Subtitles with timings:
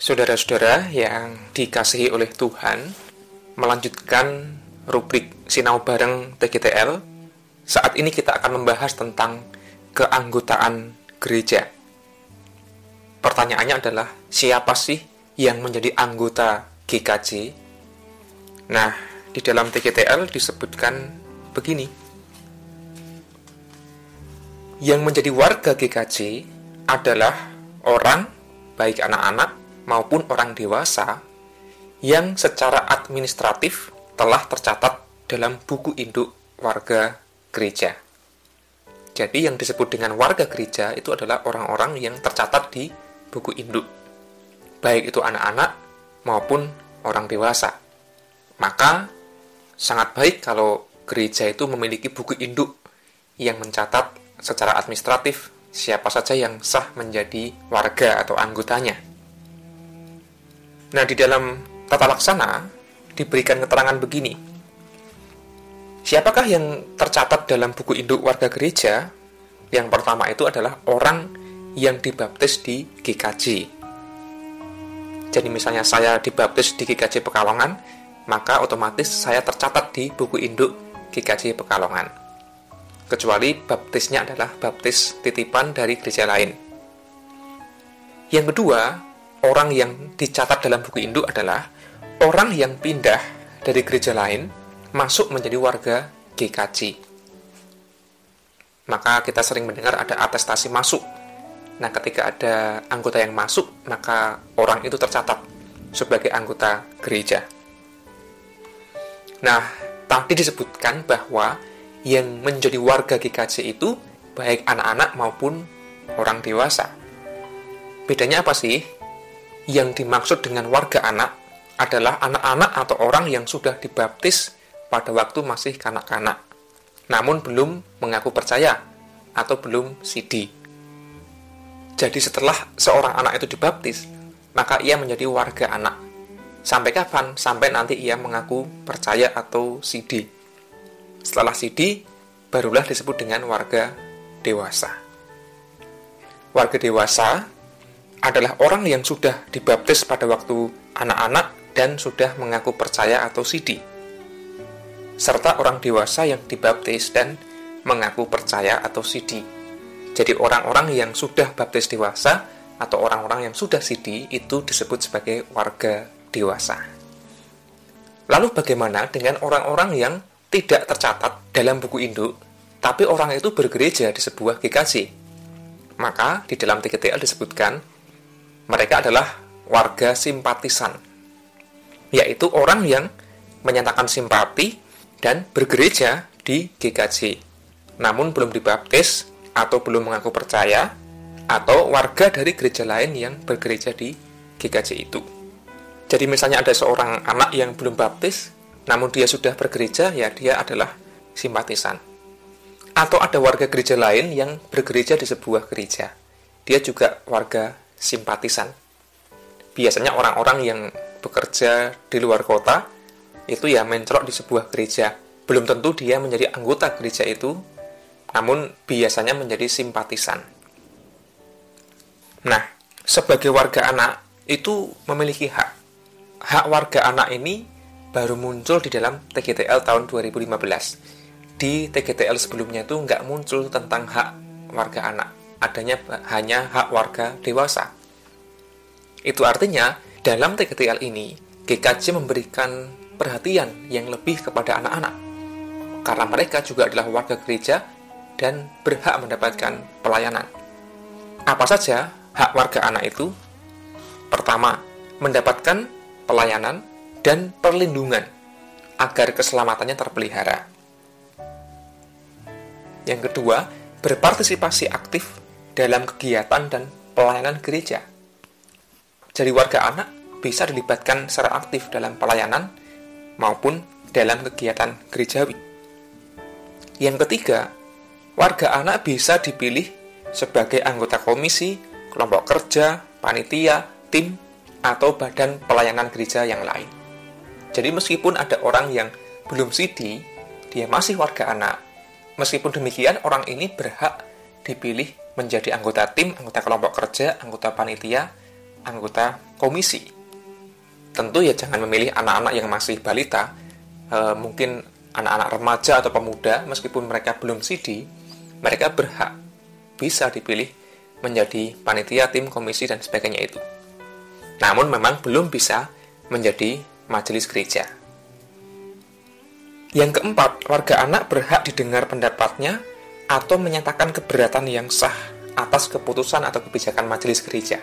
[0.00, 2.88] Saudara-saudara yang dikasihi oleh Tuhan,
[3.60, 4.56] melanjutkan
[4.88, 7.04] rubrik Sinau Bareng TGTL,
[7.68, 9.44] saat ini kita akan membahas tentang
[9.92, 11.68] keanggotaan gereja.
[13.20, 14.96] Pertanyaannya adalah, siapa sih
[15.36, 17.52] yang menjadi anggota GKJ?
[18.72, 18.96] Nah,
[19.36, 20.96] di dalam TGTL disebutkan
[21.52, 21.84] begini.
[24.80, 26.48] Yang menjadi warga GKJ
[26.88, 27.52] adalah
[27.84, 28.24] orang,
[28.80, 29.59] baik anak-anak
[29.90, 31.18] maupun orang dewasa,
[31.98, 36.30] yang secara administratif telah tercatat dalam buku induk
[36.62, 37.18] warga
[37.50, 37.98] gereja.
[39.10, 42.86] Jadi yang disebut dengan warga gereja itu adalah orang-orang yang tercatat di
[43.28, 43.84] buku induk,
[44.78, 45.74] baik itu anak-anak
[46.22, 46.70] maupun
[47.02, 47.74] orang dewasa.
[48.62, 49.10] Maka
[49.74, 52.78] sangat baik kalau gereja itu memiliki buku induk
[53.40, 59.09] yang mencatat secara administratif siapa saja yang sah menjadi warga atau anggotanya.
[60.90, 62.66] Nah, di dalam tata laksana
[63.14, 64.34] diberikan keterangan begini.
[66.00, 69.12] Siapakah yang tercatat dalam buku induk warga gereja?
[69.70, 71.30] Yang pertama itu adalah orang
[71.78, 73.44] yang dibaptis di GKJ.
[75.30, 77.78] Jadi misalnya saya dibaptis di GKJ Pekalongan,
[78.26, 80.74] maka otomatis saya tercatat di buku induk
[81.14, 82.20] GKJ Pekalongan
[83.10, 86.54] kecuali baptisnya adalah baptis titipan dari gereja lain.
[88.30, 89.09] Yang kedua,
[89.44, 91.68] orang yang dicatat dalam buku induk adalah
[92.20, 93.20] orang yang pindah
[93.64, 94.48] dari gereja lain
[94.92, 95.96] masuk menjadi warga
[96.36, 96.96] GKJ.
[98.90, 101.00] Maka kita sering mendengar ada atestasi masuk.
[101.80, 102.54] Nah, ketika ada
[102.92, 105.40] anggota yang masuk, maka orang itu tercatat
[105.94, 107.46] sebagai anggota gereja.
[109.40, 109.62] Nah,
[110.04, 111.56] tadi disebutkan bahwa
[112.04, 113.96] yang menjadi warga GKJ itu
[114.36, 115.64] baik anak-anak maupun
[116.18, 116.92] orang dewasa.
[118.04, 118.99] Bedanya apa sih?
[119.70, 121.30] Yang dimaksud dengan warga anak
[121.78, 124.50] adalah anak-anak atau orang yang sudah dibaptis
[124.90, 126.42] pada waktu masih kanak-kanak,
[127.06, 128.82] namun belum mengaku percaya
[129.30, 130.50] atau belum sidi.
[131.94, 134.10] Jadi setelah seorang anak itu dibaptis,
[134.58, 136.02] maka ia menjadi warga anak.
[136.66, 137.38] Sampai kapan?
[137.38, 140.26] Sampai nanti ia mengaku percaya atau sidi.
[141.22, 142.02] Setelah CD,
[142.50, 143.94] barulah disebut dengan warga
[144.42, 144.90] dewasa.
[146.50, 147.46] Warga dewasa
[148.20, 153.80] adalah orang yang sudah dibaptis pada waktu anak-anak dan sudah mengaku percaya atau CD.
[155.16, 157.36] Serta orang dewasa yang dibaptis dan
[157.84, 159.40] mengaku percaya atau CD.
[160.12, 162.44] Jadi orang-orang yang sudah baptis dewasa
[162.80, 166.80] atau orang-orang yang sudah CD itu disebut sebagai warga dewasa.
[168.30, 170.14] Lalu bagaimana dengan orang-orang yang
[170.50, 172.36] tidak tercatat dalam buku induk,
[172.80, 174.92] tapi orang itu bergereja di sebuah GKJ.
[176.00, 177.76] Maka di dalam TGTL disebutkan
[178.70, 179.26] mereka adalah
[179.66, 180.94] warga simpatisan,
[182.14, 183.10] yaitu orang yang
[183.66, 184.78] menyatakan simpati
[185.18, 187.42] dan bergereja di GKJ,
[187.98, 190.94] namun belum dibaptis atau belum mengaku percaya,
[191.50, 194.14] atau warga dari gereja lain yang bergereja di
[194.62, 195.20] GKJ itu.
[196.06, 198.54] Jadi misalnya ada seorang anak yang belum baptis,
[198.86, 200.94] namun dia sudah bergereja, ya dia adalah
[201.34, 201.98] simpatisan.
[202.94, 206.10] Atau ada warga gereja lain yang bergereja di sebuah gereja.
[206.66, 208.72] Dia juga warga simpatisan.
[209.76, 210.80] Biasanya orang-orang yang
[211.20, 212.88] bekerja di luar kota,
[213.44, 215.14] itu ya mencelok di sebuah gereja.
[215.44, 217.54] Belum tentu dia menjadi anggota gereja itu,
[218.32, 220.40] namun biasanya menjadi simpatisan.
[222.48, 222.62] Nah,
[223.04, 225.68] sebagai warga anak itu memiliki hak.
[226.40, 227.68] Hak warga anak ini
[228.10, 231.60] baru muncul di dalam TGTL tahun 2015.
[231.60, 234.28] Di TGTL sebelumnya itu nggak muncul tentang hak
[234.72, 235.28] warga anak,
[235.60, 236.00] adanya
[236.32, 237.92] hanya hak warga dewasa.
[239.20, 241.36] Itu artinya, dalam TGTL ini,
[241.68, 242.88] GKJ memberikan
[243.20, 245.14] perhatian yang lebih kepada anak-anak,
[246.00, 247.84] karena mereka juga adalah warga gereja
[248.40, 250.48] dan berhak mendapatkan pelayanan.
[251.44, 253.28] Apa saja hak warga anak itu?
[254.32, 254.80] Pertama,
[255.20, 255.84] mendapatkan
[256.24, 256.80] pelayanan
[257.20, 258.24] dan perlindungan
[258.96, 260.64] agar keselamatannya terpelihara.
[263.04, 263.68] Yang kedua,
[264.00, 265.40] berpartisipasi aktif
[265.74, 268.02] dalam kegiatan dan pelayanan gereja.
[269.30, 270.08] Jadi warga anak
[270.40, 272.72] bisa dilibatkan secara aktif dalam pelayanan
[273.36, 275.54] maupun dalam kegiatan gerejawi.
[277.00, 277.72] Yang ketiga,
[278.36, 279.88] warga anak bisa dipilih
[280.34, 281.78] sebagai anggota komisi,
[282.12, 284.36] kelompok kerja, panitia, tim,
[284.80, 286.88] atau badan pelayanan gereja yang lain.
[287.70, 289.08] Jadi meskipun ada orang yang
[289.46, 290.20] belum CD,
[290.72, 291.78] dia masih warga anak.
[292.40, 294.24] Meskipun demikian, orang ini berhak
[294.64, 298.30] dipilih menjadi anggota tim, anggota kelompok kerja, anggota panitia,
[298.82, 300.10] anggota komisi.
[301.10, 303.54] Tentu ya jangan memilih anak-anak yang masih balita,
[304.10, 304.82] e, mungkin
[305.14, 308.06] anak-anak remaja atau pemuda, meskipun mereka belum CD,
[308.62, 309.34] mereka berhak
[309.98, 310.70] bisa dipilih
[311.20, 313.60] menjadi panitia, tim, komisi, dan sebagainya itu.
[314.60, 315.88] Namun memang belum bisa
[316.32, 316.80] menjadi
[317.10, 317.84] majelis gereja.
[319.90, 322.78] Yang keempat, warga anak berhak didengar pendapatnya
[323.30, 325.14] atau menyatakan keberatan yang sah
[325.54, 327.78] atas keputusan atau kebijakan majelis gereja.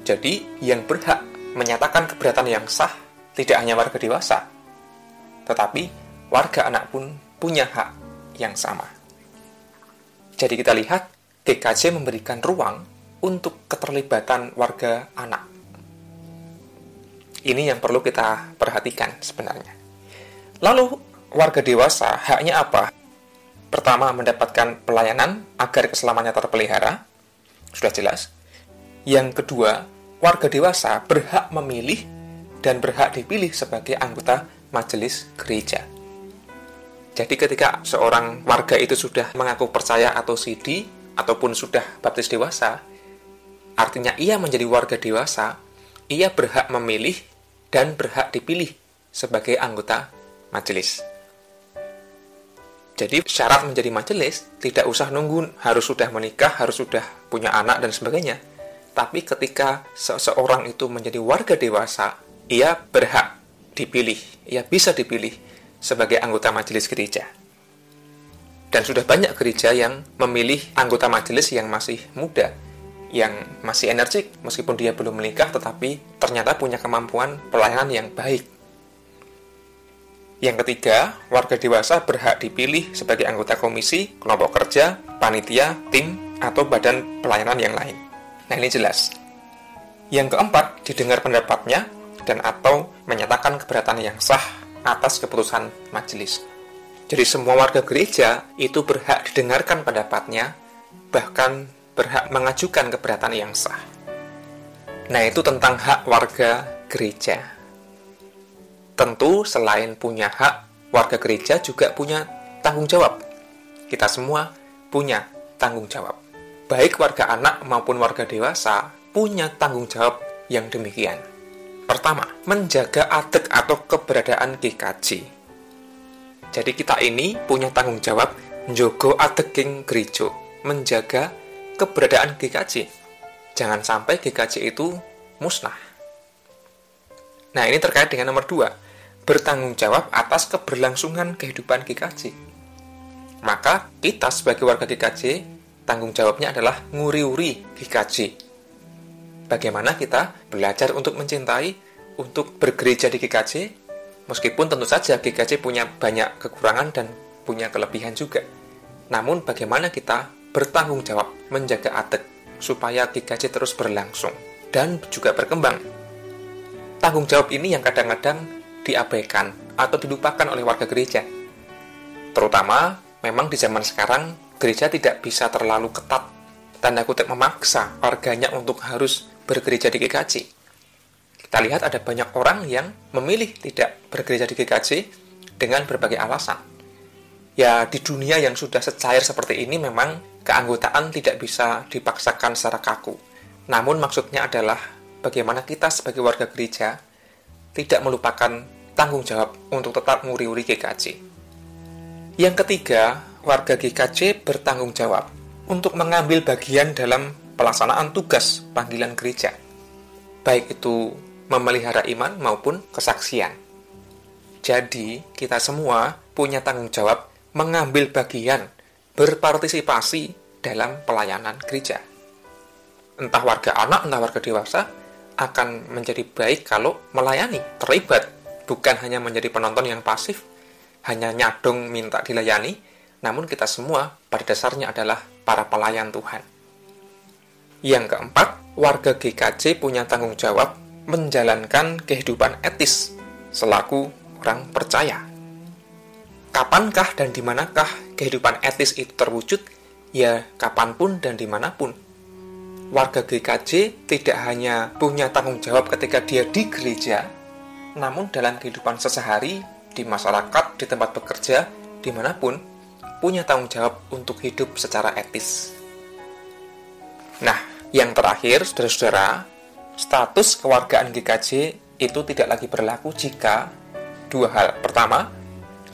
[0.00, 1.20] Jadi, yang berhak
[1.52, 2.88] menyatakan keberatan yang sah
[3.36, 4.48] tidak hanya warga dewasa,
[5.44, 5.92] tetapi
[6.32, 7.90] warga anak pun punya hak
[8.40, 8.88] yang sama.
[10.34, 11.12] Jadi kita lihat
[11.44, 12.80] GKJ memberikan ruang
[13.20, 15.52] untuk keterlibatan warga anak.
[17.44, 19.76] Ini yang perlu kita perhatikan sebenarnya.
[20.64, 20.96] Lalu
[21.36, 23.03] warga dewasa haknya apa?
[23.74, 26.92] Pertama, mendapatkan pelayanan agar keselamatannya terpelihara.
[27.74, 28.30] Sudah jelas.
[29.02, 29.82] Yang kedua,
[30.22, 32.06] warga dewasa berhak memilih
[32.62, 35.82] dan berhak dipilih sebagai anggota majelis gereja.
[37.18, 40.86] Jadi ketika seorang warga itu sudah mengaku percaya atau CD
[41.18, 42.78] ataupun sudah baptis dewasa,
[43.74, 45.58] artinya ia menjadi warga dewasa,
[46.06, 47.18] ia berhak memilih
[47.74, 48.70] dan berhak dipilih
[49.10, 50.14] sebagai anggota
[50.54, 51.13] majelis.
[52.94, 57.90] Jadi syarat menjadi majelis tidak usah nunggu harus sudah menikah, harus sudah punya anak dan
[57.90, 58.54] sebagainya
[58.94, 62.14] tapi ketika seseorang itu menjadi warga dewasa,
[62.46, 63.34] ia berhak
[63.74, 65.34] dipilih, ia bisa dipilih
[65.82, 67.26] sebagai anggota majelis gereja.
[68.70, 72.54] Dan sudah banyak gereja yang memilih anggota majelis yang masih muda,
[73.10, 73.34] yang
[73.66, 78.46] masih energik, meskipun dia belum menikah, tetapi ternyata punya kemampuan pelayanan yang baik.
[80.44, 87.24] Yang ketiga, warga dewasa berhak dipilih sebagai anggota komisi, kelompok kerja, panitia, tim, atau badan
[87.24, 87.96] pelayanan yang lain.
[88.52, 89.08] Nah ini jelas.
[90.12, 91.88] Yang keempat, didengar pendapatnya
[92.28, 94.44] dan atau menyatakan keberatan yang sah
[94.84, 96.44] atas keputusan majelis.
[97.08, 100.52] Jadi semua warga gereja itu berhak didengarkan pendapatnya,
[101.08, 103.80] bahkan berhak mengajukan keberatan yang sah.
[105.08, 107.53] Nah itu tentang hak warga gereja.
[108.94, 112.26] Tentu selain punya hak, warga gereja juga punya
[112.62, 113.18] tanggung jawab.
[113.90, 114.54] Kita semua
[114.90, 115.26] punya
[115.58, 116.24] tanggung jawab
[116.64, 120.18] baik warga anak maupun warga dewasa punya tanggung jawab
[120.48, 121.20] yang demikian.
[121.84, 125.08] Pertama, menjaga atek atau keberadaan GKJ.
[126.48, 128.32] Jadi kita ini punya tanggung jawab
[128.64, 130.32] menjogo adeking gereja,
[130.64, 131.28] menjaga
[131.76, 132.88] keberadaan GKJ.
[133.52, 134.96] Jangan sampai GKJ itu
[135.38, 135.76] musnah.
[137.54, 138.72] Nah, ini terkait dengan nomor dua,
[139.24, 142.32] bertanggung jawab atas keberlangsungan kehidupan GKJ.
[143.44, 145.44] Maka kita sebagai warga GKJ
[145.84, 148.40] tanggung jawabnya adalah nguri-uri GKJ.
[149.48, 151.76] Bagaimana kita belajar untuk mencintai,
[152.16, 153.52] untuk bergereja di GKJ,
[154.28, 157.06] meskipun tentu saja GKJ punya banyak kekurangan dan
[157.44, 158.40] punya kelebihan juga.
[159.12, 162.24] Namun bagaimana kita bertanggung jawab menjaga adat
[162.56, 164.32] supaya GKJ terus berlangsung
[164.72, 165.76] dan juga berkembang.
[167.04, 168.40] Tanggung jawab ini yang kadang-kadang
[168.84, 171.24] diabaikan atau dilupakan oleh warga gereja.
[172.36, 176.28] Terutama memang di zaman sekarang gereja tidak bisa terlalu ketat,
[176.78, 180.34] tanda kutip memaksa warganya untuk harus bergereja di GKJ.
[181.40, 184.88] Kita lihat ada banyak orang yang memilih tidak bergereja di GKJ
[185.56, 186.58] dengan berbagai alasan.
[187.54, 193.14] Ya, di dunia yang sudah secair seperti ini memang keanggotaan tidak bisa dipaksakan secara kaku.
[193.70, 194.76] Namun maksudnya adalah
[195.22, 196.98] bagaimana kita sebagai warga gereja
[197.70, 201.04] tidak melupakan tanggung jawab untuk tetap nguri-uri GKJ.
[202.38, 205.30] Yang ketiga, warga GKJ bertanggung jawab
[205.70, 209.54] untuk mengambil bagian dalam pelaksanaan tugas panggilan gereja,
[210.42, 211.14] baik itu
[211.46, 213.54] memelihara iman maupun kesaksian.
[214.64, 218.66] Jadi, kita semua punya tanggung jawab mengambil bagian,
[219.14, 220.34] berpartisipasi
[220.64, 222.00] dalam pelayanan gereja.
[223.14, 224.90] Entah warga anak, entah warga dewasa,
[225.38, 228.26] akan menjadi baik kalau melayani, terlibat,
[228.64, 230.44] bukan hanya menjadi penonton yang pasif,
[231.04, 232.80] hanya nyadong minta dilayani,
[233.20, 236.40] namun kita semua pada dasarnya adalah para pelayan Tuhan.
[237.84, 238.48] Yang keempat,
[238.80, 243.12] warga GKJ punya tanggung jawab menjalankan kehidupan etis
[243.52, 244.08] selaku
[244.40, 245.20] orang percaya.
[246.48, 249.60] Kapankah dan di manakah kehidupan etis itu terwujud?
[250.14, 251.92] Ya, kapan pun dan di mana pun.
[252.94, 257.26] Warga GKJ tidak hanya punya tanggung jawab ketika dia di gereja,
[257.94, 259.62] namun dalam kehidupan sehari-hari,
[259.94, 261.70] di masyarakat, di tempat bekerja,
[262.02, 262.58] di mana pun,
[263.22, 265.70] punya tanggung jawab untuk hidup secara etis.
[267.40, 267.56] Nah,
[267.94, 269.46] yang terakhir, saudara-saudara,
[269.94, 271.50] status kewargaan GKJ
[272.02, 273.70] itu tidak lagi berlaku jika
[274.26, 274.68] dua hal.
[274.82, 275.30] Pertama,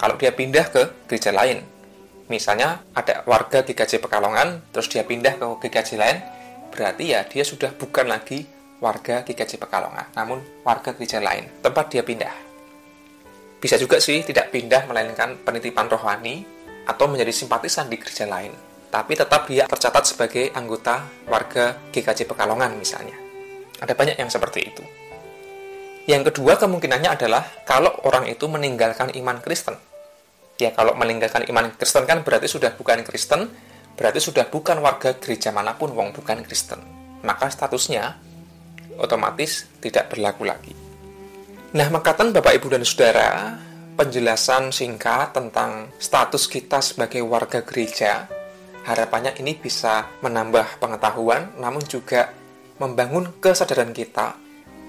[0.01, 1.61] kalau dia pindah ke gereja lain.
[2.33, 6.19] Misalnya ada warga GKJ Pekalongan, terus dia pindah ke GKJ lain,
[6.73, 8.47] berarti ya dia sudah bukan lagi
[8.81, 12.33] warga GKJ Pekalongan, namun warga gereja lain, tempat dia pindah.
[13.61, 16.43] Bisa juga sih tidak pindah melainkan penitipan rohani
[16.89, 18.51] atau menjadi simpatisan di gereja lain,
[18.89, 23.15] tapi tetap dia tercatat sebagai anggota warga GKJ Pekalongan misalnya.
[23.79, 24.85] Ada banyak yang seperti itu.
[26.09, 29.77] Yang kedua kemungkinannya adalah kalau orang itu meninggalkan iman Kristen
[30.61, 33.49] ya kalau meninggalkan iman Kristen kan berarti sudah bukan Kristen,
[33.97, 36.85] berarti sudah bukan warga gereja mana pun wong bukan Kristen.
[37.25, 38.21] Maka statusnya
[38.99, 40.75] otomatis tidak berlaku lagi.
[41.71, 43.55] Nah, makatan Bapak Ibu dan Saudara,
[43.95, 48.27] penjelasan singkat tentang status kita sebagai warga gereja,
[48.83, 52.33] harapannya ini bisa menambah pengetahuan namun juga
[52.81, 54.35] membangun kesadaran kita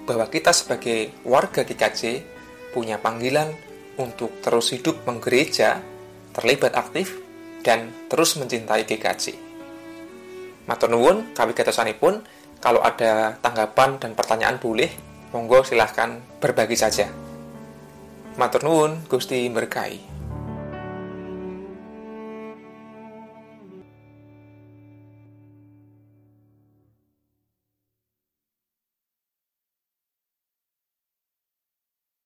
[0.07, 2.23] bahwa kita sebagai warga GKJ
[2.71, 3.51] punya panggilan
[3.99, 5.83] untuk terus hidup menggereja,
[6.33, 7.19] terlibat aktif,
[7.61, 9.37] dan terus mencintai GKJ.
[10.65, 11.53] Matur nuwun, kami
[11.99, 12.23] pun,
[12.61, 14.93] kalau ada tanggapan dan pertanyaan boleh,
[15.33, 17.09] monggo silahkan berbagi saja.
[18.37, 20.20] Matur nuwun, Gusti berkahi.